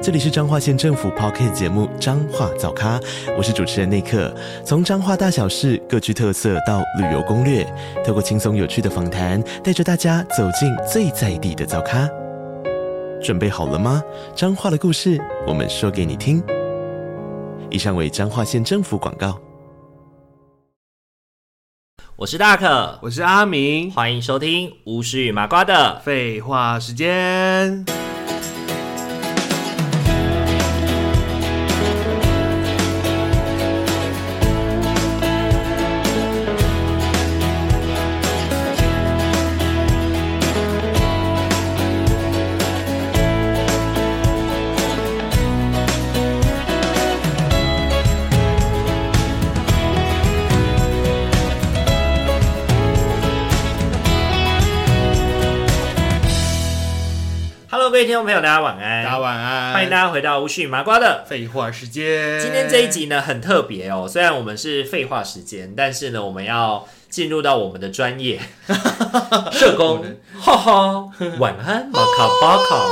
[0.00, 3.00] 这里是彰化县政府 Podcast 节目《彰化早咖》，
[3.36, 4.32] 我是主持人内克。
[4.64, 7.66] 从彰化大小事各具特色到旅游攻略，
[8.06, 12.08] 透过轻松有趣的访谈，带着大家走进最在地的早咖。
[13.20, 14.00] 准备好了吗？
[14.36, 16.40] 彰化的故事，我们说给你听。
[17.68, 19.36] 以上为彰化县政府广告。
[22.14, 27.84] 我是大可，我是阿明，欢迎收听巫师与麻瓜的废话时间。
[58.18, 59.04] 众朋友，大家晚安！
[59.04, 59.72] 大家晚安！
[59.72, 62.40] 欢迎大家回到无序麻瓜的废话时间。
[62.40, 64.08] 今天这一集呢，很特别哦。
[64.10, 68.40] 虽然我们是废话时间，但是呢，我们要进入到我们的专业
[69.54, 70.04] 社工。
[70.36, 71.04] 哈哈，
[71.38, 72.84] 晚安，马卡巴卡。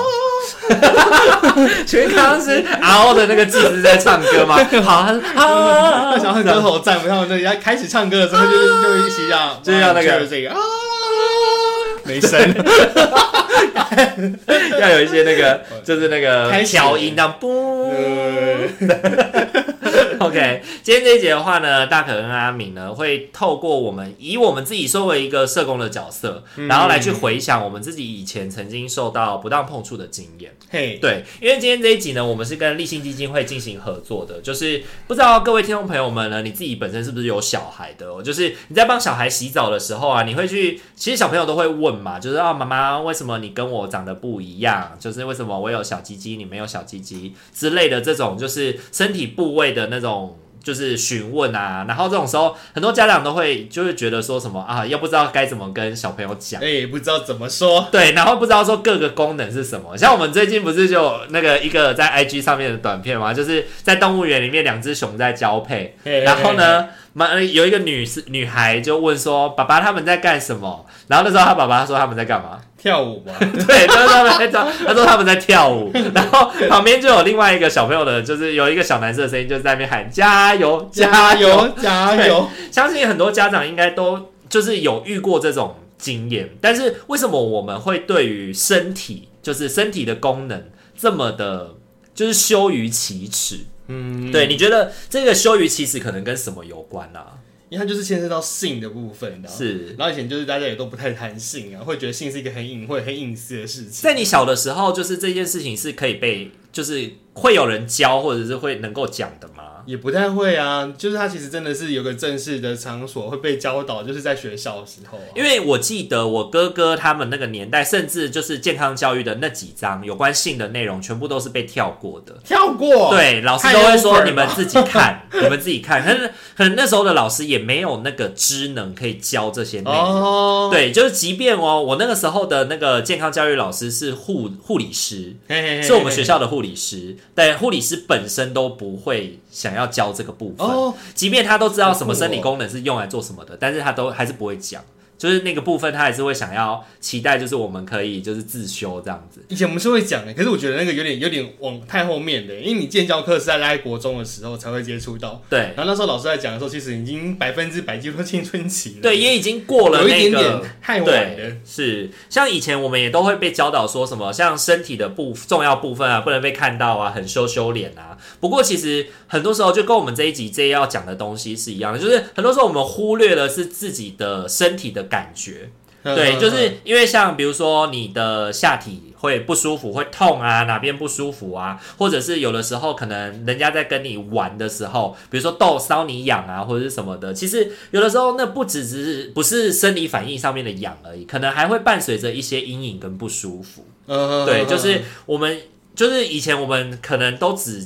[1.84, 4.56] 请问刚刚是 RO 的那个技师在唱歌吗？
[4.84, 10.56] 好啊，想和歌手站不上，那人家开始唱歌的时候，就是就一起这样，就像那个这个啊，
[12.04, 12.38] 没声。
[14.80, 17.92] 要有一些那个，就是那个调音的不。
[20.18, 30.52] OK，今天这一节的话呢，大可跟阿敏呢会透过我们以我们自己作为一个社工的角色，然后来去回想我们自己以前曾经受到不当碰触的经验。
[30.70, 38.22] 嘿，对，因为今天这一集呢，我们是跟立信基金会进行合作的，就是不知道各位听众朋友们呢，你自己本身是不是有小孩的哦？
[38.22, 44.96] 就是你在帮小孩洗澡的时候啊，你会去，其实小朋友都会问嘛，就是啊，妈妈为什么你跟我长得不一样？
[44.98, 50.38] 就是为什么我有小鸡鸡，你没有小鸡鸡之类的这种，就是身体部位的那种。
[50.66, 59.96] 就是询问啊，然后这种时候，很多家长都会就是觉得说什么啊，又不知道该怎么跟小朋友讲，哎、欸，不知道怎么说，对，然后不知道说各个功能是什么。
[59.96, 63.32] 像我们最近不是就那个一个在 IG 上面的短片吗？
[63.32, 66.88] 就是在动物园里面两只熊在交配，嘿嘿嘿然后呢，
[67.52, 73.32] 有一个女士女孩就问说：“爸爸他们在干什么？”然后那时候他爸爸说：“他们在干嘛？”跳舞吗？
[73.40, 82.48] 对，他说他们在跳，他说他们在跳舞， 然后旁边就有另外一个小朋友的，就是有一个小男生的声音，就在那边喊加油，加油，加油！
[82.70, 90.64] 相信很多家长应该都就是有遇过这种经验，但是为什么我们会对于身体，就是身体的功能
[90.96, 91.70] 这么的，
[92.14, 93.60] 就是羞于启齿？
[93.88, 97.38] 嗯，对，你觉得这个羞于启齿可能跟什么有关呢、啊？
[97.68, 99.94] 因为它就是牵涉到性的部分的，是。
[99.98, 104.02] 然后以前就是大家也都不太谈性啊，会觉得性是一个很隐晦、很隐私的事情。
[104.02, 109.62] 在你小的时候，就是这件事情是可以被，就是会有人教，或者是会能够讲的吗？
[109.86, 115.22] 也不太会啊，就是他其实真的是有个正式的场所会被教导，就是在学校的时候、啊。
[115.36, 122.34] 因为我记得我哥哥他们那个年代，甚至就是健康教育的那几章有关性的内容，全部都是被跳过的。
[122.44, 123.14] 跳过？
[123.14, 126.02] 对，老师都会说你们自己看，你们自己看。
[126.02, 129.94] 可是可能那时候的老师也没有那个知能可以教这些内容。
[129.94, 130.68] 哦。
[130.72, 135.36] 对，就是即便哦，我那个时候的那个健康教育老师是护护理师
[135.84, 139.76] 是我们学校的护理师，但护理师本身都不会想。
[139.76, 144.82] 要教这个部分，哦，即便他都知道什么生理功能是用来做什么的，但是他都还是不会讲。
[145.18, 149.44] 就是那个部分，他还是会想要期待，就是我们可以就是自修这样子。
[149.48, 155.42] 以前我们是会讲的，可是我觉得那个有点有点往太后面的，因为你建教课是在在国中的时候才会接触到。
[155.50, 159.02] 对，然后那时候老师在讲的时候，其实已经百分之百进入青春期了。
[159.02, 161.56] 对，也已经过了那个有一点点太晚了。
[161.64, 168.16] 是，像以前我们也都会被教导说什么，像身体的部重要部分啊，不能被看到啊，很羞羞脸啊。
[168.40, 175.70] 不过其实很多时候就跟我们这一集这要讲的东西是一样的，就是很多时候我们忽略了是自己的身体的感觉。
[176.02, 193.84] 对，就是因为像比如说你的下体会不舒服，会痛啊，哪边不舒服啊，或者是有的时候可能人家在跟你玩的时候，比如说逗搔你痒啊，或者是什么的，其实有的时候那不只是不是生理反应上面的痒而已，可能还会伴随着一些阴影跟不舒服。
[194.46, 195.60] 对，就是我们
[195.96, 197.84] 就是以前我们可能都只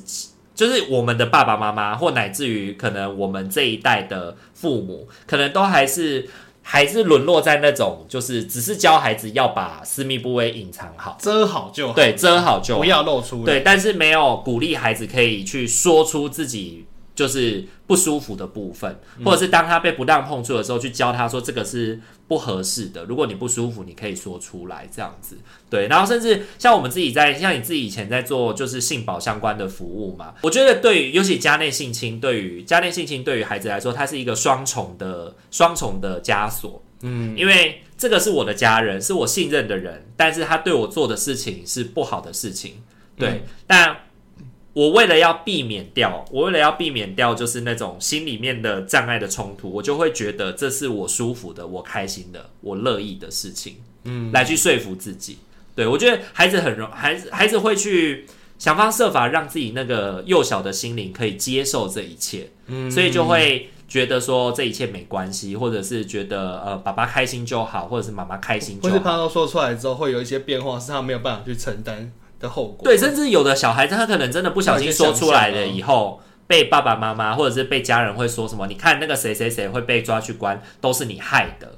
[0.54, 6.28] 就是我们的爸爸妈妈，或乃至于可能我们这一代的父母，可能都还是。
[6.72, 16.86] 还是沦落在那种，就是只是教孩子要把私密部位隐藏好，遮好就好，对，遮好就好，不要露出来，对，但是没有鼓励孩子可以去说出自己。
[17.14, 23.04] 就是不舒服的部分，或者是当他被不当碰触的时候，去教他说这个是不合适的。
[23.04, 25.36] 如果你不舒服，你可以说出来，这样子。
[25.68, 36.82] 对，然后甚至像我们自己在，像你自己以前在做就是性保相关的服务嘛，我觉得对于尤其家内性侵，对于家内性侵对于孩子来说，它是一个双重的双重的枷锁。
[37.02, 42.82] 嗯，因为这个是我的家人，是我信任的人，但是他对我做的事情是不好的事情。
[43.16, 43.96] 对，嗯、但。
[44.72, 55.38] 我为了要避免掉，我为了要避免掉，就是那种心里面的障碍的冲突，我就会觉得这是我舒服的、我开心的、我乐意的事情，嗯，来去说服自己。
[55.74, 58.26] 对，我觉得孩子很容，孩子孩子会去
[58.58, 72.12] 想方设法让自己那个幼小的心灵可以接受这一切，嗯，所以就会觉得说这一切没关系，或者是觉得呃爸爸开心就好，或者是妈妈开心就好，或是怕他说出来之后会有一些变化，是他没有办法去承担。
[72.40, 78.66] 的后果对，甚至有的小孩子他可能真的不小心说出来了以后，被爸爸妈妈或者是被家人会说什么？
[78.66, 81.68] 你看那个谁谁谁会被抓去关，都是你害的，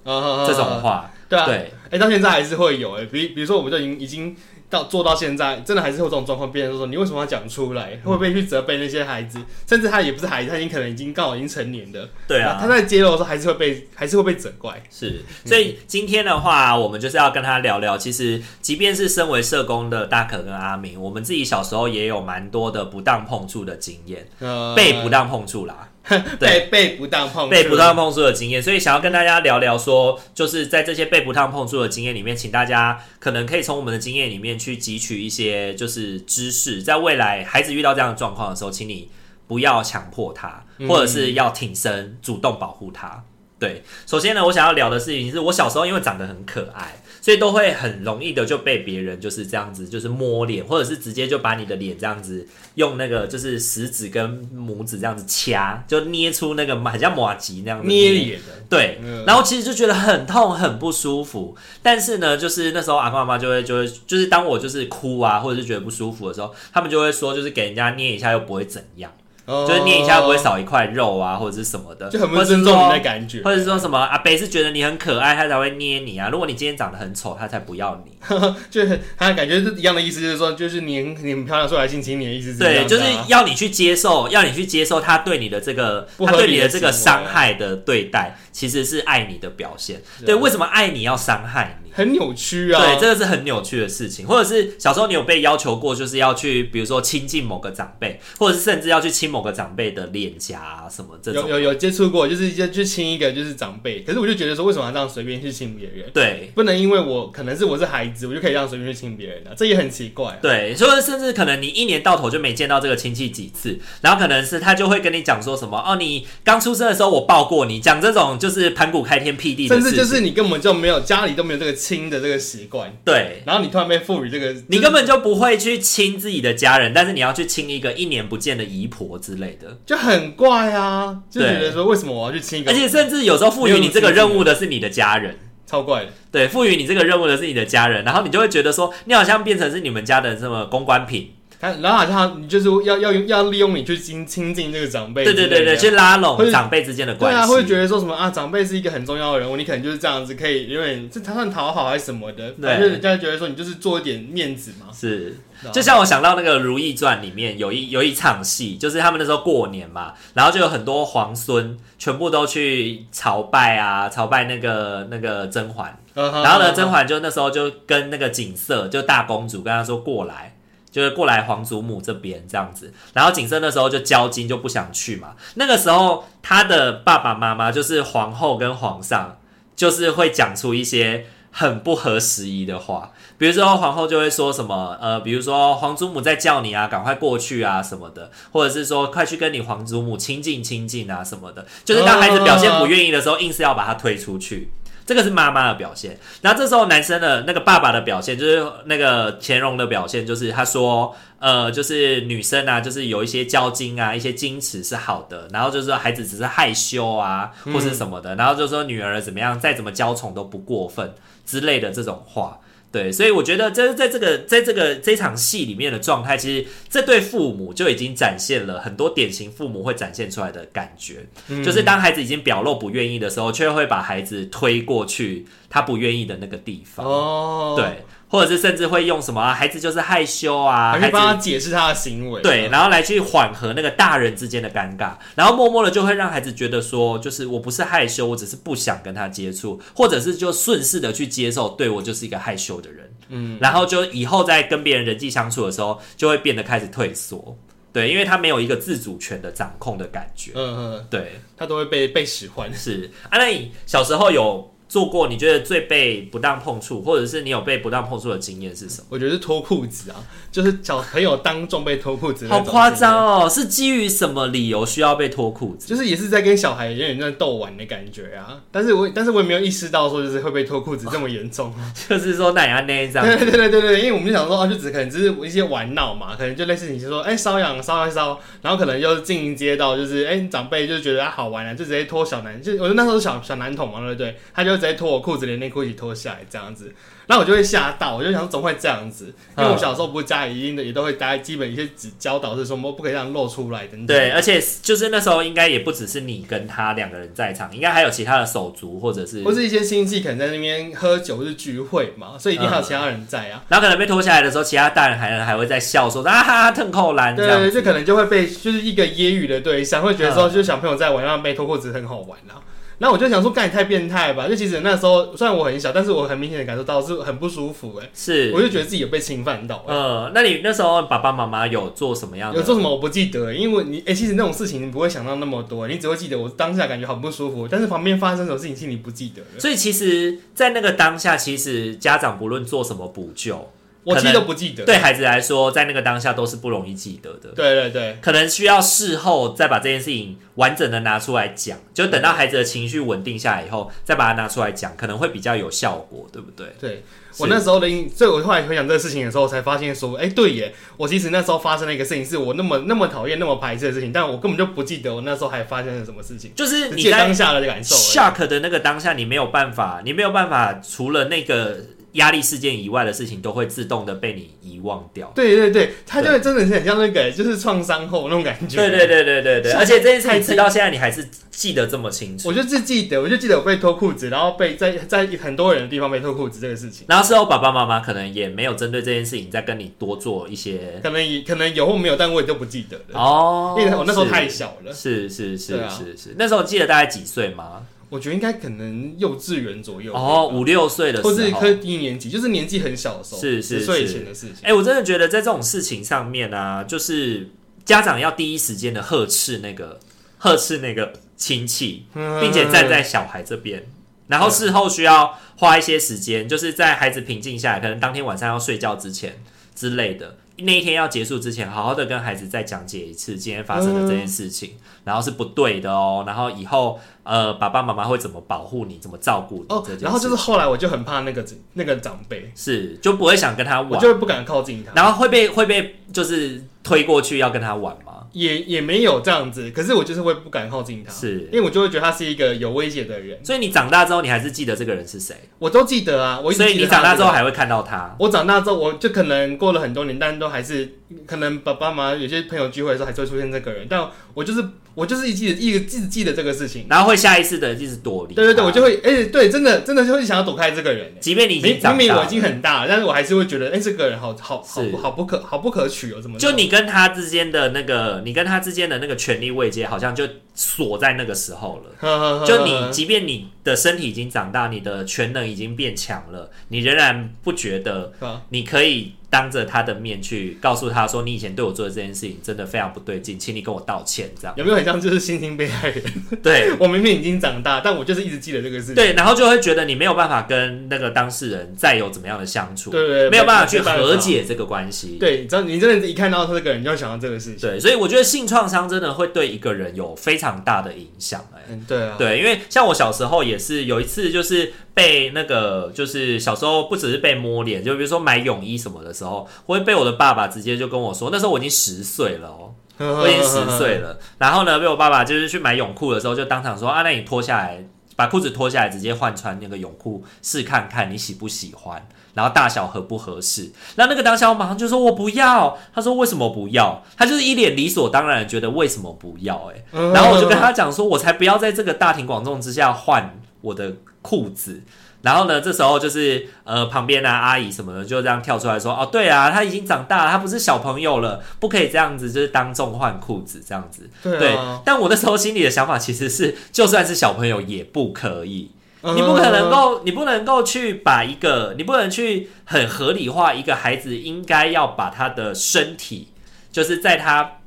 [0.47, 4.37] 这种话，对啊，对，哎，到现在还是会有哎，比比如说我们就已经已经。
[4.73, 7.91] 到做到现在，真的还是会有这种状况，变成说你为什么要讲出来？
[8.03, 9.39] 会不会去责备那些孩子？
[9.69, 12.09] 甚至他也不是孩子，他已经可能已经刚好已经成年的。
[12.27, 14.83] 对啊，他在揭露的时候还是会被还是会被责怪。
[14.91, 17.99] 是，所以今天的话，我们就是要跟他聊聊。
[17.99, 25.91] 其实，即便是身为社工的大可跟阿明，我们自己小时候也有蛮多的不当碰触的经验，呃、被不当碰触啦。
[26.39, 39.09] 对，被不当碰被不当碰触的经验，所以想要跟大家聊聊说，就是在这些被不当碰触的经验里面，请大家可能可以从我们的经验里面去汲取一些就是知识，在未来孩子遇到这样的状况的时候，请你
[39.47, 43.25] 不要强迫他，或者是要挺身主动保护他。
[43.63, 46.97] 对，首先呢，我想要聊的事情是我小时候因为长得很可爱。
[47.23, 52.45] 所以都会很容易的就被别人就是这样子，就是摸脸，或者是直接就把你的脸这样子
[52.75, 58.47] 用那个就是食指跟拇指这样子掐，就捏出那个很像马吉那样子捏脸的。
[58.69, 61.57] 对，然后其实就觉得很痛很不舒服。
[61.81, 69.13] 但是呢，就是那时候阿公阿妈就会就会就是当我就是哭啊，或者是觉得不舒服的时候，他们就会说，就是给人家捏一下又不会怎样。
[69.47, 73.43] 就是捏一下不会少一块肉啊，或者是什么的，就很不尊重你的感觉。
[73.43, 76.29] 或者是说什么阿北是觉得你很可爱，他才会捏你啊。
[76.31, 78.13] 如果你今天长得很丑，他才不要你。
[78.71, 82.59] 就是他感觉是一样的意思，就是说，就是你你很漂亮，说来性侵你的意思是。
[82.59, 90.01] 对，就是要你去接受，要你去接受他对你的这个，他对你的这个伤害的对待，其实是爱你的表现。
[90.25, 91.92] 对，为什么爱你要伤害你？
[91.93, 92.81] 很扭曲啊！
[92.81, 94.27] 对，这个是很扭曲的事情。
[94.27, 101.49] 或者是小时候你有被要求过，就是要去，比如说亲近某个长辈，或者是甚至要去亲某个长辈的脸颊啊什么这种。
[101.49, 104.03] 有有有接触过，就是要去亲一个就是长辈。
[104.03, 106.11] 可是我就觉得说，为什么要这样随便去亲别人？
[106.13, 110.39] 对，不能因为我可能是我是孩子，我就可以这样随便去亲别人啊，这也很奇怪啊。
[110.41, 122.63] 对，所以甚至可能你一年到头就没见到这个亲戚几次，然后可能是他就会跟你讲说什么哦，你刚出生的时候我抱过你，讲这种就是盘古开天辟地的事，甚至就是你根本就没有家里都没有这个亲的这个习。
[122.73, 131.23] 惯对，然后你突然被赋予这个，你根本就不会去亲自己的家人，但是你要去亲一个一年不见的姨婆之类的，就很怪啊！
[131.29, 132.71] 就觉得说，为什么我要去亲一个？
[132.71, 135.37] 而且甚至有时候赋予你这个任务的是你的家人，
[135.67, 136.11] 超怪的。
[136.31, 141.33] 对，赋予你这个任务的是你的家人，然后你就会觉得说，你好像变成是你们家的什么公关品。
[141.81, 147.39] 然后好像你就是要要要利用你去亲亲近这个长辈，对对对对，去拉拢长辈之间的关系。
[147.39, 154.87] 对啊，会觉得说什么啊，长辈是一个很重要的人物，你可能就是这样子可以，因为这他算讨好还是什么的，反正，人家觉得说你就是做一点面子嘛。
[154.93, 155.37] 是，
[155.73, 170.52] 就像我想到那个《如懿传》里面有一有一场戏，就是他们那时候过年嘛，然后就有很多皇孙全部都去朝拜啊，朝拜那个那个甄嬛，然后呢，甄嬛就那时候就跟那个景色，就大公主跟她说过来。
[170.93, 175.35] 就是过来皇祖母这边这样子，然后景色那时候就交金就不想去嘛。
[175.55, 179.39] 那个时候他的爸爸妈妈就是皇后跟皇上，
[179.75, 194.71] 就是会讲出一些很不合时宜的话，比如说皇后就会说什么，呃，比如说皇祖母在叫你啊，赶快过去啊什么的，或者是说快去跟你皇祖母亲近亲近啊什么的，就是当孩子表现不愿意的时候，硬是要把他推出去。
[195.05, 211.13] 这个是妈妈的表现，然后这时候男生的那个爸爸的表现，就是那个乾隆的表现，就是他说，呃，就是女生啊，就是有一些娇矜啊，一些矜持是好的，然后就是说孩子只是害羞啊，或是什么的，然后就说女儿怎么样，再怎么娇宠都不过分
[211.45, 212.59] 之类的这种话。
[212.93, 227.07] 对，所以我觉得这在这个在这个这场戏里面的状态，其实这对父母就已经展现了很多典型父母会展现出来的感觉，嗯、就是当孩子已经表露不愿意的时候，却会把孩子推过去他不愿意的那个地方。
[227.07, 228.05] 哦，对。
[228.33, 247.55] 或者是甚至会用什么啊，孩子就是害羞啊，还去帮他解释他的行为，对，然后来去缓和那个大人之间的尴尬，然后默默的就会让孩子觉得说，就是我不是害羞，我只是不想跟他接触，或者是就顺势的去接受，对，我就是一个害羞的人，嗯，然后就以后在跟别人人际相处的时候，就会变得开始退缩，
[247.93, 259.07] 对，因为他没有一个自主权的掌控的感觉，嗯嗯，对，他都会被被使唤，是，啊，那你小时候有做过你觉得最被不当碰触，或者是你有被不当碰触的经验是什么？
[259.09, 260.21] 我觉得是脱裤子啊，
[260.51, 263.49] 就是小朋友当众被脱裤子，好夸张哦！
[263.49, 265.89] 是基于什么理由需要被脱裤子？
[265.89, 268.61] 就是也是在跟小孩有点在逗玩的感觉啊。
[268.71, 271.73] 但是我但是我也没有意识到说就是会被脱裤子这么严重，
[272.11, 273.25] 就是说那样那一张。
[273.25, 284.37] 对对对对对，因为我们就想说啊，就只可能只是一些玩闹嘛，可能就类似你是说哎瘙痒瘙一瘙，然后可能又进阶到就是哎长辈就觉得好玩啊，就直接脱小男，就我觉得那时候小小男童嘛，对不对？
[284.53, 285.63] 他就直接脱我裤子连。
[285.63, 286.93] 内裤一起脱下来这样子，
[287.29, 289.33] 然后我就会吓到，我就想说怎么会这样子？
[289.57, 294.07] 因为我小时候不是家里一定的也都会大概基本一些指教导是说，不可以这样露出来等等。
[294.09, 303.63] 对，而且就是那时候应该也不只是你跟他两个人在场，应该还有其他的手足或者是或是一些亲戚可能在那边喝酒或是聚会嘛，所以一定还有其他人在啊。
[303.69, 312.59] 然后可能被脱下来的时候，其他大人还还会在笑说啊哈哈，腾扣篮，对，对，就可能就会被就是一个揶揄的对象，会觉得说就是小朋友在玩上被脱裤子很好玩啊。
[313.03, 314.47] 那我就想说，干你太变态吧！
[314.47, 318.09] 就其实那时候虽然我很小，但是我很明显的感受到是很不舒服哎。
[318.15, 319.85] 是，我就觉得自己有被侵犯到。
[319.89, 322.59] 呃，那你那时候爸爸妈妈有做什么样的？
[322.61, 329.43] 有做什么我不记得，因为你哎、欸，其实那种事情你不会想到那么多，你只会记得我当下感觉很不舒服，但是旁边发生什么事情，其实你不记得。
[329.59, 333.69] 所以其实，在那个当下，其实家长不论做什么补救。
[334.05, 337.51] 我记都不记得，对孩子来说，在那个当下都是不容易记得的。
[337.55, 346.67] 对对对，可能需要事后再把这件事情完整的拿出来讲，就等到孩子的情绪稳定下来以后，再把它拿出来讲，可能会比较有效果，对不对？
[346.81, 347.05] 对，
[347.39, 361.79] 我那时候的，所以我后来回想这个事情的时候，才发现说，哎，对耶，我其实那时候发生了一个事情，是我那么那么讨厌、那么排斥的事情，但我根本就不记得我那时候还发生了什么事情，就是你在当下的感受，shock 的那个当下，你没有办法，你没有办法，除了那个。
[362.13, 365.33] 压力事件以外的事情都会自动的被你遗忘掉。
[365.35, 368.77] 对对对，他就会真的是很像那个，就是创伤后那种感觉。
[368.77, 372.49] 对对对对对对，而且这件事情直到现在你还是记得这么清楚。
[372.49, 377.07] 我就只记得，我就记得我被脱裤子，然后被在在很多人的地方被脱裤子这个事情。
[377.09, 383.19] 然后事后爸爸妈妈可能也没有针对这件事情再跟你多做一些，可能也可能有或没有，但我也都不记得了。
[383.19, 384.93] 哦，因为我那时候太小了。
[384.93, 387.87] 是是是是是，那时候记得大概几岁吗？
[388.13, 394.57] 我觉得应该可能幼稚园左右哦，五六岁的时候，或是科低年级，就是年纪很小的时候，是是十岁以前的事情。
[394.57, 397.49] 哎、欸，我真的觉得在这种事情上面啊，就是
[397.87, 399.99] 家长要第一时间的呵斥那个
[400.37, 403.83] 呵斥那个亲戚，并且站在小孩这边，
[404.27, 409.43] 然后事后需要花一些时间，就是在孩子平静下来，可能当天晚上要睡觉之前
[409.75, 410.37] 之类的。
[410.65, 419.85] 那一天要结束之前，好好的跟孩子再讲解一次今天发生的这件事情，嗯、然后是不对的哦，然后以后呃爸爸妈妈会怎么保护你，怎么照顾你哦。
[420.01, 428.12] 然后就是后来我就很怕那个那个长辈，是就不会想跟他玩，我就会不敢靠近他，然后会被会被就是推过去要跟他玩吗？
[428.33, 433.39] 也也没有这样子，可是我就是会不敢靠近他，是因为我就会觉得他是一个有威胁的人。
[433.45, 435.35] 所以你长大之后，你还是记得这个人是谁？
[435.59, 436.71] 我都记得啊，我一直记得。
[436.71, 438.17] 所以你长大之后还会看到他？
[438.19, 444.65] 我长大之后，我就可能过了很多年，但都还是可能爸爸妈妈有些朋友聚会的时候还是会出现这个人，但我就是。
[444.95, 448.35] 我就是一记得一个记记得这个事情，然后会下意识的一直躲离。
[448.35, 451.11] 对对对，我就会哎、欸，对，真的真的就会想要躲开这个人。
[451.19, 456.39] 即便你明明我已经很大了，但是我还是会觉得，哎、欸，这个人好好好好不可好不可取哦，怎么？
[456.39, 462.45] 就你跟他之间的那个，你跟他之间的那个权力位阶，好像就锁在那个时候了。
[462.45, 468.13] 就你，即便你的身体已经长大，你的全能已经变强了，你仍然不觉得
[468.51, 469.13] 你可以。
[469.33, 476.03] 当着他的面去告诉他说：“你以前对我做的这件事情真的非常不对劲，请你跟我道歉。”这样有没有很像就是心情被害人？
[476.43, 478.95] 对， 我明明已经长大，但我就是一直记得这个事情。
[478.95, 485.17] 对，然后就会觉得你没有办法跟那个当事人再有怎么样的相处，对，对对，没有办法去和解这个关系。
[485.19, 487.71] 对，你知道，你真的，一看到他这个人，你就要想到这个事情。
[487.71, 491.43] 对，所以我觉得性创伤真的会对一个人有非常大的影响。
[491.63, 500.03] 哎，嗯，对啊，对，因为像我小时候也是有一次，就是被那个，就是小时候不只是被摸脸，就比如说买泳衣什么的时候，会被我。
[500.03, 504.19] 我的爸爸直接就跟我说，那时候我已经十岁了哦， 我已经十岁了。
[504.37, 513.73] 然后呢，被我爸爸就是去买泳裤的时候，就当场说啊，那你脱下来把裤子脱下来，直接换穿那个泳裤试看看你喜不喜欢，然后大小合不合适。
[513.97, 517.03] 那那个当下我马上就说我不要，他说为什么不要？
[517.17, 519.85] 他就是一脸理所当然觉得为什么不要、欸？
[519.93, 524.83] 哎，然后我就跟他讲说，我才不要在这个大庭广众之下换我的裤子。
[525.23, 534.11] 然后呢，这时候就是呃，旁边的、啊、阿姨什么的就这样跳出来说：“哦，对啊，他已经长大了，他不是小朋友了，不可以这样子，就是当众换裤子这样子。
[534.23, 538.71] 对”对、啊，但我那时候心里的想法其实是，就算是小朋友也不可以，
[539.03, 546.29] 嗯、你不可能够，你不能够去把一个，你不能去很合理化一个孩子应该要把他的身体，
[546.71, 547.59] 就是在他。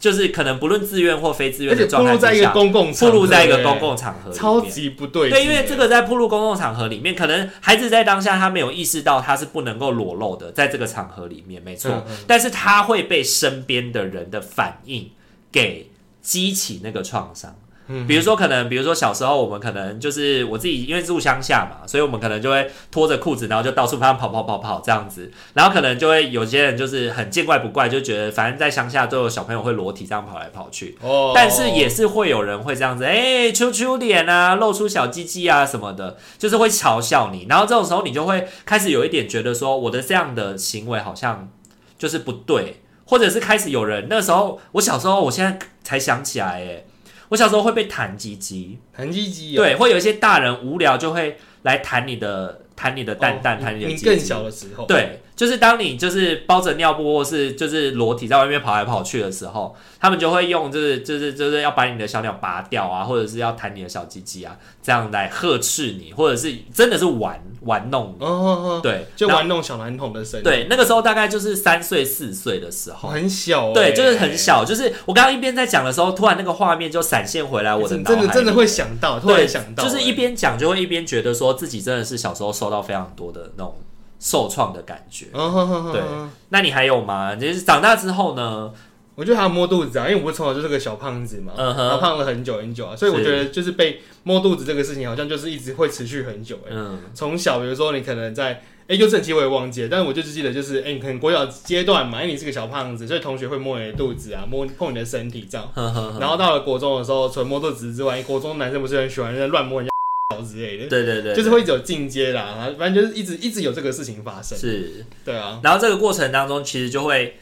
[0.00, 5.28] 就是可能不论自愿或非自愿的状态之下，暴露在一个公共，暴露在一个公共场合，超级不对。
[5.28, 11.92] 对，因为这个在暴露公共场合里面，可能孩子在当下他没有意识到他是不能够裸露的，在这个场合里面，没错。
[11.92, 12.16] 嗯嗯。
[12.26, 15.10] 但是他会被身边的人的反应
[15.52, 15.90] 给
[16.22, 17.54] 激起那个创伤。
[18.06, 25.30] 比如说，可能比如说小时候，我们可能就是我自己，因为住乡下嘛，所以我们可能就会脱着裤子，然后就到处跑跑跑跑跑这样子。
[25.54, 30.96] 然后可能就会有些人就是很见怪不怪，就觉得反正在乡下都有小朋友会裸体这样跑来跑去。
[31.00, 31.32] 哦。
[31.34, 37.46] 但是也是会有人会这样子，哎，抽抽脸啊，露出小鸡鸡啊什么的，就是会嘲笑你。
[37.48, 41.48] 然后这种时候，你就会开始有一点觉得说，我的这样的行为好像
[41.98, 46.84] 就是不对，或者是开始有人那时候，我小时候，我现在才想起来，哎。
[47.30, 54.10] 我小时候会被弹鸡鸡，弹鸡鸡，对，会有一些大人无聊就会来弹你的，弹你的蛋蛋，弹、哦、你的鸡鸡。
[54.10, 55.20] 你更小的时候，对。
[55.40, 68.22] 就是当你就是包着尿布或是就是裸体在外面跑来跑去的时候，他们就会用就是就是就是要把你的小鸟拔掉啊，或者是要弹你的小鸡鸡啊，这样来呵斥你，或者是真的是玩玩弄你。
[68.22, 70.44] 哦哦哦，对，就玩弄小男童的身体。
[70.44, 73.72] 对，那个时候大概就是三岁四岁的时候，很小、欸。
[73.72, 74.62] 对，就是很小。
[74.62, 83.74] 就是我刚刚一边在讲的时候，突然那个画面就闪现回来我的脑海，真的真的会想到，突然想到、欸，就是一边讲就会一边觉得说自己真的是小时候受到非常多的那种。
[84.20, 85.26] 受创的感觉，
[85.92, 86.00] 对，
[86.50, 87.34] 那你还有吗？
[87.34, 88.70] 就是长大之后呢？
[89.16, 96.58] 我觉得还有摸肚子啊，因为我不是从小就是个小胖子嘛，然后胖了很久很久啊，所以我觉得就是被摸肚子这个事情，好像就是一直会持续很久。
[96.66, 96.74] 哎，
[97.12, 105.68] 从小比如说你可能在哎幼稚园期我也忘记了，但是我就只记得就是哎，你可能国小阶段嘛，因为你是个小胖子，所以同学会摸你的肚子啊，摸碰你的身体这样。
[106.18, 109.89] 然后到了国中的时候，除了摸肚子之外，国中男生不是很喜欢在乱摸人家。
[110.42, 115.60] 之类的，对对对，就是会一直有进阶啦，反正就是一直一直有这个事情发生，是，对啊。
[115.62, 117.38] 然后这个过程当中，其实就会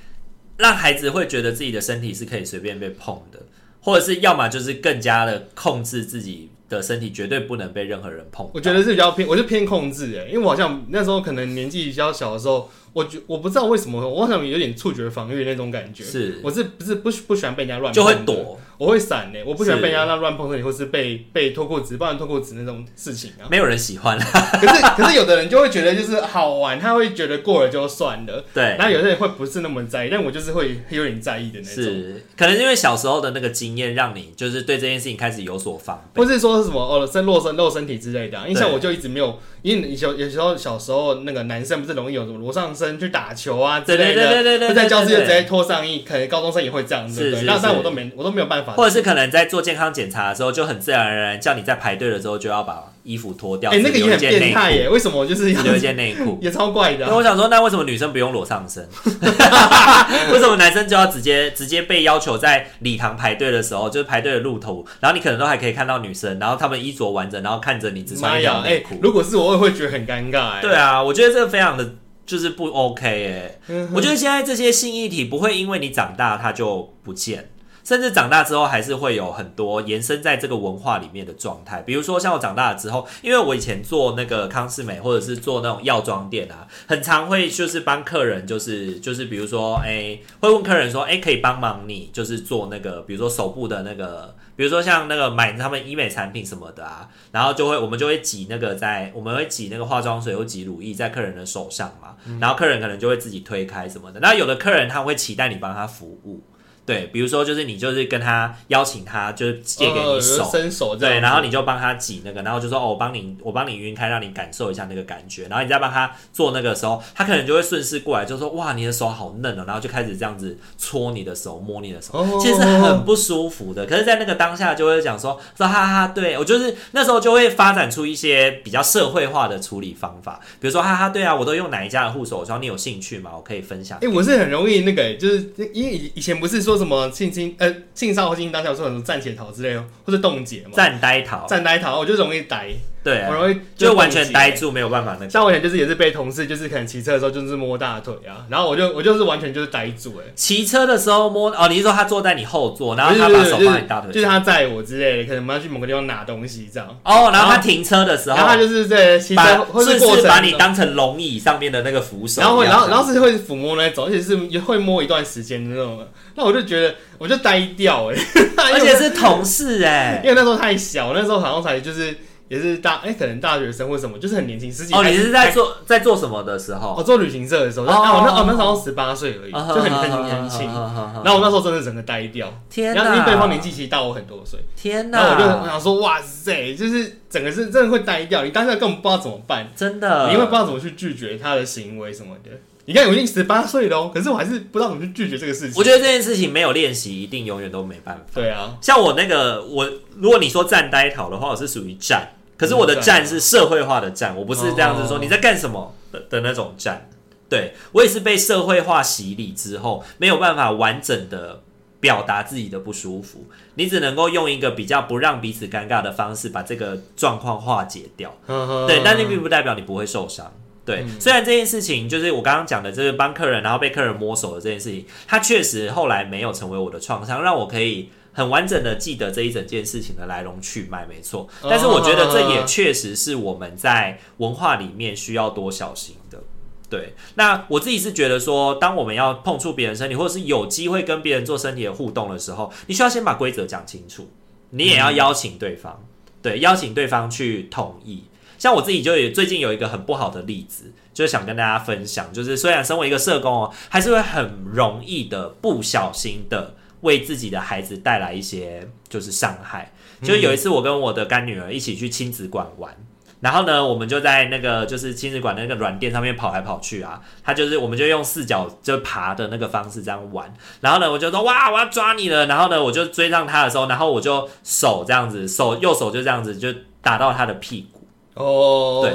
[0.57, 3.40] 让孩子会觉得自己的身体是可以随便被碰的，
[3.81, 8.48] 或者是要么就是更加的控制自己的身体，绝对不能被任何人碰。
[8.55, 12.70] 我觉得是比较偏，我就偏控制哎，因为我好像那时候可能年纪比较小的时候。
[12.94, 16.03] 我觉我不知道为什么，我好像有点触觉防御那种感觉。
[16.03, 19.38] 是，我是不是不不喜欢被人家乱碰，就会躲，我会闪呢。
[19.45, 23.47] 我不喜欢被人家那乱碰身体，或是被被脱裤子、不然脱裤子那种事情啊。
[23.51, 24.19] 没有人喜欢。
[24.19, 28.45] 可是可是有的人就会觉得就是好玩，他会觉得过了就算了。
[28.53, 28.62] 对。
[28.79, 31.85] 然后有些人会不是那么在意，但我就是会有点在意的那种。
[31.85, 38.38] 是，可能因为小时候的那个经验，让你就是对这件事情开始有所防备，或是说是什么哦，身裸身露身体之类的。
[38.49, 43.69] 因为像我就一直没有，因为有有时候小时候那个男生不是容易有什么裸上身去打球啊。
[43.69, 47.45] 啊，之类的，对对对在教室就直接脱上衣，可能高中生也会这样，对不对？
[47.45, 48.67] 那但我都没，我都没有办法。
[48.76, 53.70] 或者是可能在做健康检查的时候，就很自然而然叫你在排队的时候就要把衣服脱掉。
[53.70, 54.88] 哎，那个也很变态耶！
[54.88, 56.38] 为什么就是要留一件内裤？
[56.42, 57.07] 也超怪的。
[57.07, 58.87] 那我想说，那为什么女生不用裸上身？
[60.33, 68.98] 为什么男生就要直接直接被要求在礼堂排队的时候，就是排队的路途，然后你可能都还可以看到女生，然后他们衣着完整，然后看着你只穿一条内裤。
[69.02, 70.50] 如果是我，我也会觉得很尴尬。
[70.50, 71.94] 哎，对啊，我觉得这个非常的。
[72.28, 77.48] 就是不 OK 哎、欸，我觉得现在这些性议题不会因为你长大它就不见，
[77.85, 81.83] 甚至长大之后还是会有很多延伸在这个文化里面的状态。
[81.83, 94.35] 比如说像我长大了之后，因为我以前做那个康是美或者是做那种药妆店啊，很常会就是帮客人就是就是比如说哎、欸，会问客人说哎、可以帮忙你就是做那个比如说手部的那个。
[94.59, 104.19] 比如说像那个买他们医美产品什么的啊，然后就会我们就会挤那个在我们会挤那个化妆水或挤乳液在客人的手上嘛，然后客人可能就会自己推开什么的。
[104.19, 106.43] 那有的客人他会期待你帮他服务。
[106.88, 123.85] 对，比如说就是你就是跟他邀请他，就是借给你手，伸手对，然后你就帮他挤那个，然后就说哦，我帮你，我帮你晕开，让你感受一下那个感觉，然后你再帮他做那个时候，他可能就会顺势过来，就说哇，你的手好嫩哦，然后就开始这样子搓你的手，摸你的手，其实很不舒服的。
[123.85, 133.33] 可是，在那个当下就会讲说说哈哈，对我就是那时候就会发展出一些比较社会化的处理方法，比如说哈哈，对啊，我都用哪一家的护手霜，你有兴趣吗？
[133.37, 133.98] 我可以分享。
[134.01, 136.78] 哎，我是很容易那个，就是因为以前不是说。
[136.79, 142.69] 说什么性侵呃性骚扰或性侵当下说什么暂且逃之类的，或者冻结嘛，暂呆逃，暂呆逃，我就容易呆。
[143.09, 145.31] 对、啊，我容易就完全呆住，没有办法那个。
[145.31, 150.33] 像我以前就是也是被同事，就是可能骑车的时候就是摸大腿啊，然后我就我就是完全就是呆住哎、欸。
[150.35, 156.87] 骑车的时候摸哦，你是说他坐在你后座，然后他把手放你大腿上，就是他载我之类的，可能我们要去某个地方拿东西这样。
[157.03, 159.42] 哦，然后他停车的时候，然后他就是在骑车
[159.73, 166.07] 或是过是把你当成龙椅上面的那个扶手，然后然后然后是会抚摸那种，而且是也会摸一段时间的那种。
[166.35, 172.14] 那我就觉得我就呆掉哎、欸， 而且是同事哎、欸，因为那时候太小，那时候好像才就是。
[172.49, 174.95] 也是大哎、欸，可能大学生或什么，就是很年轻，十几。
[174.95, 176.95] 哦，你是在做在做什么的时候？
[176.95, 180.67] 我、哦、做旅行社的时候，哦，我那哦那时候十八岁而已，哦、就很很年轻。
[180.67, 183.05] 然后我那时候真的整个呆掉，天哪！
[183.15, 185.19] 因为对方年纪其实大我很多岁，天哪！
[185.19, 192.51] 然后我就我想说，哇塞，就是整个是真的会呆掉，你当下根本不知道怎么办，真的，你因为不知道怎么去拒绝他的行为什么的。
[192.87, 195.75] 你看，我已经十八岁了哦，可是我还是不知道怎么去拒绝这个事情。
[195.77, 198.23] 我觉得这件事情没有练习，一定永远都没办法。
[198.35, 202.27] 对啊，像我那个，我如果你说站呆逃的话，我是属于站。
[202.59, 207.09] 可是我的站是社会化的站，我不是这样子说你在干什么的的那种站。
[207.49, 211.62] 对，我也是被社会化洗礼之后，没有办法完整的
[211.99, 218.37] 表达自己的不舒服，你只能够用一个比较不让彼此尴尬的方式把这个状况化解掉。
[218.87, 220.53] 对，但那并不代表你不会受伤。
[220.85, 228.11] 对，虽然这件事情就是我刚刚讲的，就是帮客人然后被客人摸手的这件事情，它确实后来没有成为我的创伤，让我可以。
[228.38, 231.48] 很完整的记得这一整件事情的来龙去脉，没错。
[231.62, 236.38] 但是我觉得这也确实是我们在文化里面需要多小心的。
[236.88, 244.31] 对，那我自己是觉得说，当我们要碰触别人身体，或者是有机会跟别人做身体的互动的时候，你需要先把规则讲清楚，
[244.70, 246.01] 你也要邀请对方，
[246.40, 248.22] 对，邀请对方去同意。
[248.57, 256.77] 像我自己就有最近有一个很不好的例子，就是想跟大家分享，就是虽然身为一个社工哦，还是会很容易的不小心的。
[257.01, 259.93] 为自己的孩子带来一些就是伤害。
[260.23, 262.93] 就有一次，我跟我的干女儿一起去亲子馆玩，
[263.41, 267.23] 然后呢，我们就在那个就是亲子馆的那个软垫上面跑来跑去啊。
[267.45, 270.53] 他就是，我们就用四脚就爬的那个方式这样玩。
[270.81, 272.47] 然后呢，我就说哇，我要抓你了。
[272.47, 278.09] 然后呢，我就追上他的时候，然后我就手这样子，手右手就这样子就打到他的屁股。
[278.35, 279.13] 哦，对，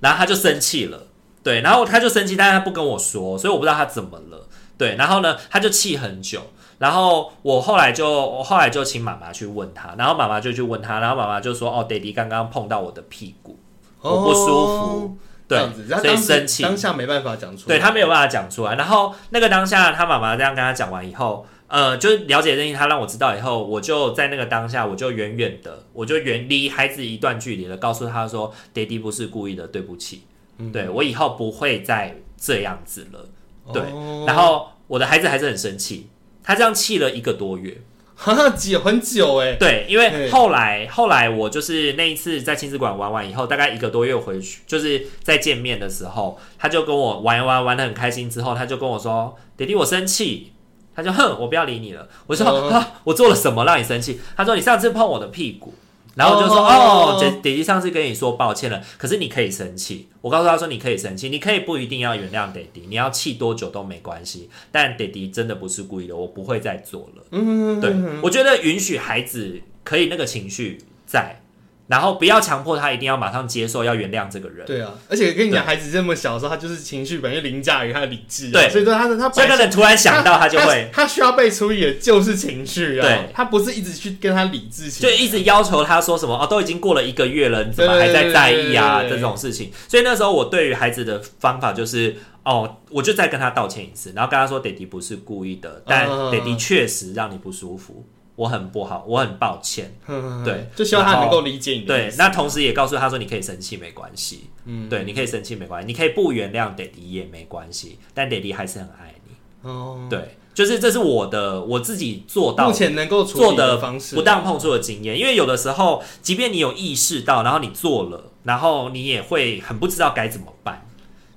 [0.00, 1.06] 然后他就生气了。
[1.42, 4.46] 对，然后他就生气，但是他不跟我说，所以我不知道他怎么了。
[4.76, 6.42] 对，然后呢，他就气很久。
[6.82, 13.56] 然后我后来就我后来就请妈妈去问他，然后妈妈就去问他，然后妈妈就说：“哦，爹地刚刚碰到我的屁股，
[14.00, 15.16] 我不舒服，
[15.46, 15.60] 对，
[16.00, 16.64] 所以生气。
[16.64, 18.74] 当下没办法讲出来，对，他没有办法讲出来。
[18.74, 30.24] 然后那个当下，他妈妈这样跟他讲完以后，呃，就了解这些，他让我知道以后，我就在那个当下，我就远远的，我就远离孩子一段距离了，告诉他说：爹地不是故意的，对不起，
[30.58, 33.28] 嗯、对我以后不会再这样子了。
[33.72, 33.80] 对，
[34.26, 36.08] 然后我的孩子还是很生气。”
[36.42, 37.80] 他这样气了一个多月，
[38.14, 39.54] 哈哈，久很久哎。
[39.54, 48.28] 对，因为后来后来我就是那一次在亲子馆玩完以后，大概一个多月回去，就是在见面的时候，他就跟我玩一玩玩的很开心。
[48.30, 50.52] 之后他就跟我说：“弟弟，我生气。”
[50.94, 52.06] 他就哼，我不要理你了。
[52.26, 55.72] 我说：“啊，我做了什么让你生气？”他说：“你上次碰我的屁股。”
[56.14, 64.48] 然后我就说：“oh, 哦，姐姐姐上次跟你说抱歉了，可是你可以生气。”我告诉他说：“你可以生气，你可以不一定要原谅爹爹，你要气多久都没关系。
[64.70, 71.41] 但爹爹真的不是故意的，我不会再做了。”嗯，对，我觉得允许孩子可以那个情绪在。
[71.88, 74.64] 然后不要强迫他一定要马上接受，要原谅这个人。
[74.64, 78.50] 对啊，而且跟你讲，孩子这么小的时候，他就是情绪本身凌驾于他的理智。
[78.50, 83.02] 对，所以说他的他这个人突然想到，他就会他，他需要被处理的就是情绪啊。
[83.02, 89.02] 对，他不是一直去跟他理智，就一直要求他说什么哦，都已经过了一个月了，你怎么还在在意啊？
[89.02, 89.70] 这种事情。
[89.88, 98.04] 所以那时候我对于孩子的方法就是哦，我就再跟他道歉一次，然后跟他说，爹地不是故意的，但爹地确实让你不舒服。
[98.34, 99.94] 我很不好，我很抱歉。
[100.44, 101.80] 对，就希望他能够理解你。
[101.80, 104.46] 对，那同时也告诉他说，你可以生气没关系。
[104.64, 109.68] 嗯，对，你可以生气没关系，你可以不原谅爹地也没关系，但爹地还是很爱你。
[109.68, 115.18] 哦，对，就是这是我的我自己做到目前能够做的方式，不当碰触的经验。
[115.18, 120.86] 因为有的时候，即便你有意识到，然后你做了，然后你也会很不知道该怎么办。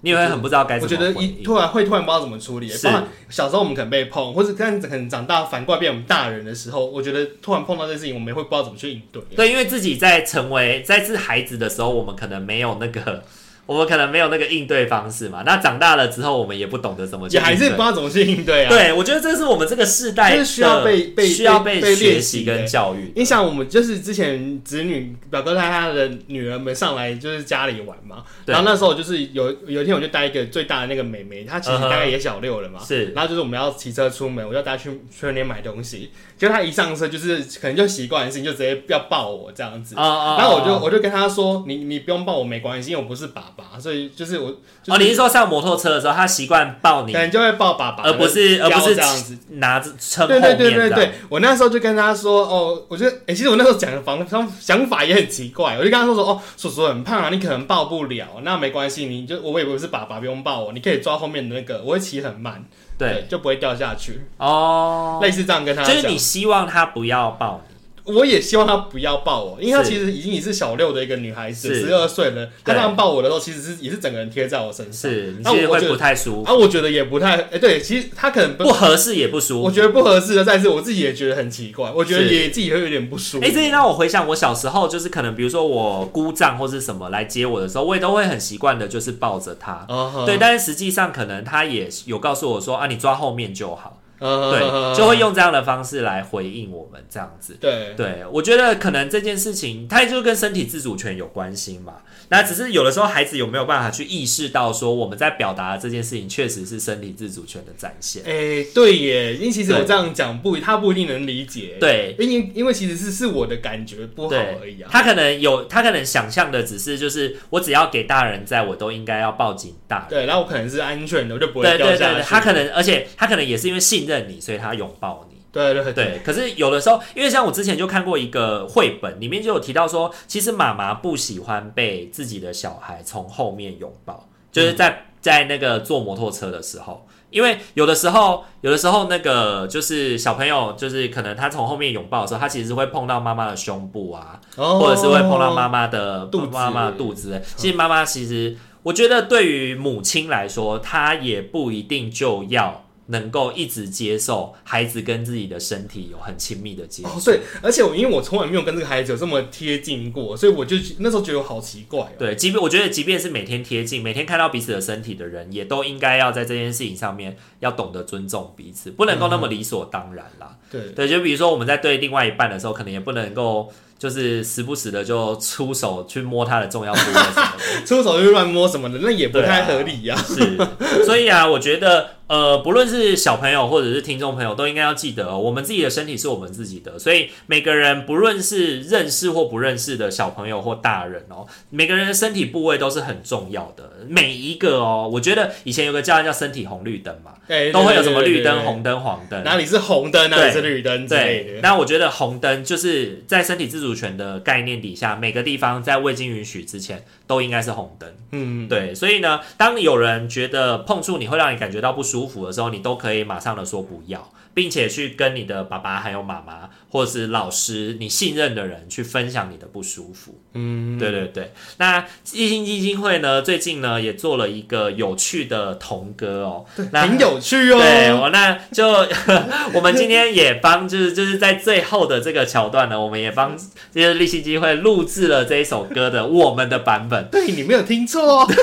[0.05, 0.95] 你也会很不知道该怎么。
[0.95, 2.69] 我觉得一突然会突然不知道怎么处理。
[2.69, 2.87] 是。
[3.27, 9.19] 小时候我们可能被碰，或者但可能长大反过来变我们大人的时候，我觉得突然碰到这件事情，我们也会不知道怎么去应对。
[9.35, 13.23] 对，因为自己在成为在是孩子的时候，我们可能没有那个，
[13.65, 15.43] 我们可能没有那个应对方式嘛。
[15.45, 18.69] 那长大了之后，我们也不懂得怎么去也还是不知道怎么去应对啊。
[18.69, 23.11] 对，我觉得这是我们这个世代需要被被需要被被学习跟教育。
[23.15, 33.05] 你想，我们就是之前子女表哥带他的女儿们上来就是家里玩嘛，然后那时候就是有有一天我就带一个最大的那个妹妹，她其实大概也小六了嘛，是。
[33.15, 44.39] 然后就是我们要骑车出门，我就带她去全联买东西，就她一上车就是可能就习惯性就直接要抱我这样子，然后我就我就跟她说，你你不用抱我没关系，因为我不是爸爸，所以就是。
[44.39, 44.53] 我
[44.87, 50.27] 哦，你是说上摩托车的时候，他习惯抱你，可能就会抱爸爸，而不是而不是这样子拿着撑。
[50.27, 62.63] 对对对对对，我那时候就跟他说，哦，我觉得，哎，其实我那时候讲的方方想法也很奇怪，我就跟他说说，哦，叔叔很胖啊，你可能抱不了，那没关系，你就我以为是爸爸，不用抱我，你可以抓后面的那个，我会骑很慢，
[62.97, 64.21] 对，就不会掉下去。
[64.37, 67.74] 哦，类似这样跟他讲，就是你希望他不要抱你。
[68.05, 72.47] 我也希望她不要抱我，因为她其实已经也是小六的一个女孩子，十二岁了。
[72.63, 75.11] 她这样抱我的时候，其实是也是整个人贴在我身上。
[75.11, 76.49] 是，那我会不太舒服。
[76.49, 79.63] 啊，我觉得也不太，哎，对，其实她可能不合适，也不舒服。
[79.63, 81.91] 我觉得不合适的，但是我自己也觉得很奇怪。
[81.91, 83.45] 我觉得也自己会有点不舒服。
[83.45, 89.85] 哎，这让我回想我小时候，就是可能比如说我姑丈或是什么来接我的时候，我也都会很习惯的，就是抱着她。
[90.25, 94.01] 对，但是实际上可能他也有告诉我说啊，你抓后面就好。
[94.19, 97.57] 对，就会用这样的方式来回应我们这样子。
[97.59, 101.95] 对，对我觉得可能这件事情，它就跟身体自主权有关系嘛。
[102.29, 108.23] 那只是有的时候，孩子有没有办法去意识到说，我们在表达的这件事情确实是身体自主权的展现？
[108.25, 111.77] 哎、欸，对耶，因为其实我这样讲不，他不一定能理解。
[111.79, 114.89] 对，因为因为其实是是我的感觉不好而已啊。
[114.91, 120.07] 他可能有，他可能想象的只是就是，我只要给大人在，我都应该要抱紧大人。
[120.09, 121.97] 对，然后我可能是安全的，我就不会掉下去。
[121.97, 125.35] 对对对对，他可能，而且他可能也是因为信任你，所以他拥抱你。
[125.51, 147.41] 对对对，对，可是有的时候，因为像我之前就看过一个绘本，里面就有提到说，其实妈妈不喜欢被自己的小孩从后面拥抱，就是在在那个坐摩托车的时候，因为有的时候，有的时候那个就是小朋友，就是可能他从后面拥抱的时候，他其实是会碰到妈妈的胸部啊，或者是会碰到妈妈的肚妈妈的肚子。
[147.55, 152.81] 其实妈妈其实，我觉得对于母亲来说，她也不一定就要。
[153.07, 157.09] 能够一直接受孩子跟自己的身体有很亲密的接触。
[157.09, 162.09] 哦，对，而且我因为我从来没有跟这个孩子有这么贴近过，所以我就那时候觉得好奇怪哦。
[162.17, 170.57] 对，即便我觉得，即便是每天贴近、每天看到彼此的身体的人，也都应该要在这件事情上面要懂得尊重彼此，不能够那么理所当然啦。
[170.71, 173.71] 对对，就比如说我们在对另外一半的时候，可能也不能够。
[173.97, 177.21] 就是时不时的就出手去摸他的重要部位
[177.87, 180.21] 出手就乱摸什么的，那也不太合理呀、啊。
[180.21, 186.97] 是，所以啊，我觉得呃，不论是小朋友或者是听众朋友，都应该要记得、哦，我们自己的身体是我们自己的。
[186.97, 193.91] 所以每个人不论是认识或不认识的小朋友或大人哦，每个人的身体部位都是很重要的。
[194.07, 197.33] 每一个哦，我觉得以前有个叫叫身体红绿灯嘛，
[197.71, 201.07] 都会有什么绿灯、红灯、黄灯，哪里是红灯，哪里是绿灯。
[201.07, 208.09] 对，那我觉得红灯就是在身体自主权的概念底下，每个地方在未经允许之前都应该是红灯。
[208.31, 208.95] 嗯，对。
[208.95, 220.39] 所以呢，当有人觉得碰触你会让你感觉到不舒服的时候，你都可以马上的说不要，并且去跟你的爸爸还有妈妈或者是老师你信任的人去分享你的不舒服。
[220.53, 221.51] 嗯，对对对。
[221.77, 227.79] 那励馨基金会呢，最近呢也做了一个有趣的童歌哦，那很有趣哦。
[227.79, 228.87] 对，我那就
[229.73, 233.57] 我们今天也帮就是就是在最后的这个桥段呢，我们也帮
[233.93, 237.27] 就是励馨基金会录制了这一首歌的我们的版本。
[237.29, 238.45] 对，你没有听错哦。
[238.47, 238.55] 对。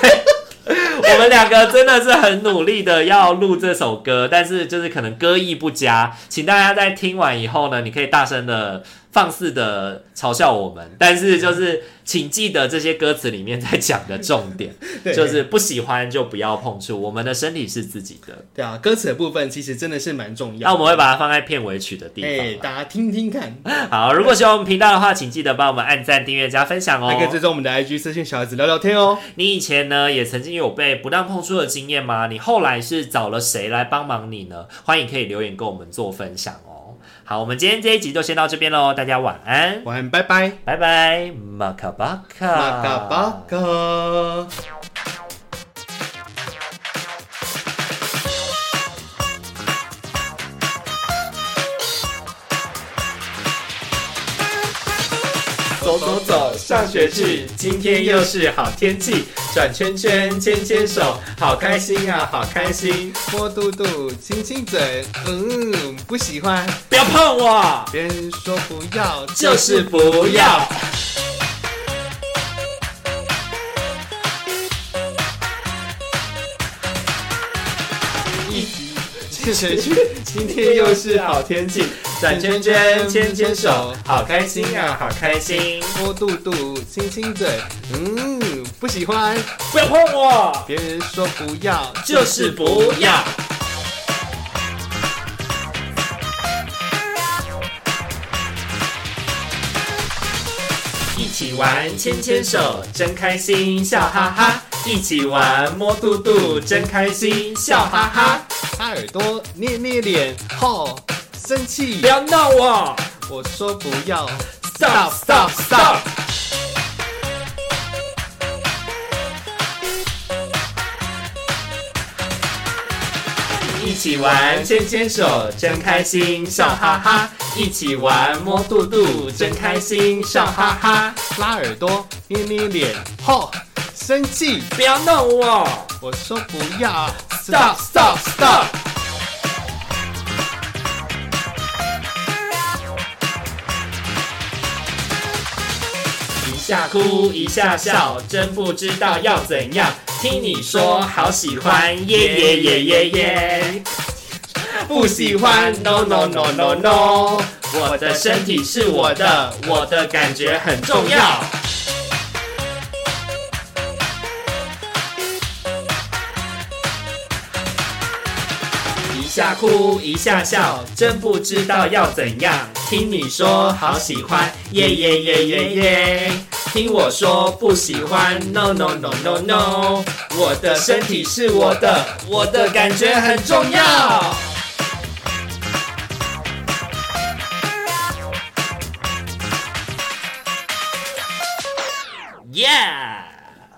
[0.69, 8.83] 我们两个真的是很努力的要录这首歌，但是就是可能歌艺不佳，请大家在听完以后呢，你可以大声的。
[9.13, 14.75] 放肆的嘲笑我们，但是就是请记得这些歌词里面在讲的重点，
[15.15, 18.45] 就是不喜欢就不要碰触，我们的身体是自己的。
[18.55, 20.69] 对啊，歌词的部分其实真的是蛮重要。
[20.69, 23.55] 那我们会把它放在片尾曲的地方，欸，大家听听看。
[23.91, 27.09] 好，如果喜欢我们频道的话，请记得帮我们按赞、订阅、加分享哦。
[27.09, 29.19] 还可以追踪我们的 IG 私信小孩子聊聊天哦。
[29.35, 32.29] 你以前呢也曾经有被不当碰触的经验吗？
[32.29, 34.65] 你后来是找了谁来帮忙你呢？
[34.85, 36.72] 欢迎可以留言跟我们做分享哦。
[37.33, 44.82] 好，我们今天这一集就先到这边喽，大家晚安，晚安，拜拜，拜拜，马卡巴卡，马卡巴卡。
[55.99, 70.67] 走走走，上学去，今天又是好天气，转圈圈，牵牵手，好开心啊，好开心，摸肚肚，亲亲嘴，嗯，不喜欢，不要碰我，别人说不要，就是不要。
[79.53, 79.93] 谁去？
[80.25, 81.85] 今天又是好天气，
[82.23, 85.83] 转圈圈，牵牵手，好开心啊，好开心。
[85.99, 87.61] 摸肚肚，亲亲嘴，
[87.93, 89.37] 嗯，不喜欢，
[89.73, 90.65] 不要碰我。
[90.65, 93.25] 别人说不要，就是不要。
[101.17, 104.63] 一起玩，牵牵手，真开心，笑哈哈。
[104.87, 108.41] 一起玩，摸肚肚，真开心，笑哈哈。
[108.79, 110.97] 擦耳朵，捏捏脸，吼，
[111.55, 112.97] 生气，不要闹我。
[113.29, 114.27] 我说不要
[114.75, 115.99] ，stop stop stop。
[123.85, 127.29] 一起玩，牵牵手，真开心，笑哈哈。
[127.55, 131.15] 一起玩，摸肚肚，真开心，笑哈哈。
[131.37, 133.51] 拉耳朵，捏捏脸，吼。
[133.95, 135.69] 生气，不要弄我！
[136.01, 137.11] 我说不要
[137.45, 138.82] ，stop stop stop。
[146.73, 149.93] 下哭一下笑，真不知道要怎样。
[150.23, 153.83] 听你说好喜欢，耶耶耶耶耶。
[154.89, 157.43] 不喜欢，no no no no no。
[157.75, 161.45] 我的身体是我的，我的感觉很重要。
[169.15, 172.67] 一下哭一下笑，真不知道要怎样。
[172.89, 176.33] 听你说好喜欢，耶耶耶耶耶。
[176.73, 180.03] 听我说不喜欢，no no no no no。
[180.39, 184.52] 我的身体是我的，我的感觉很重要。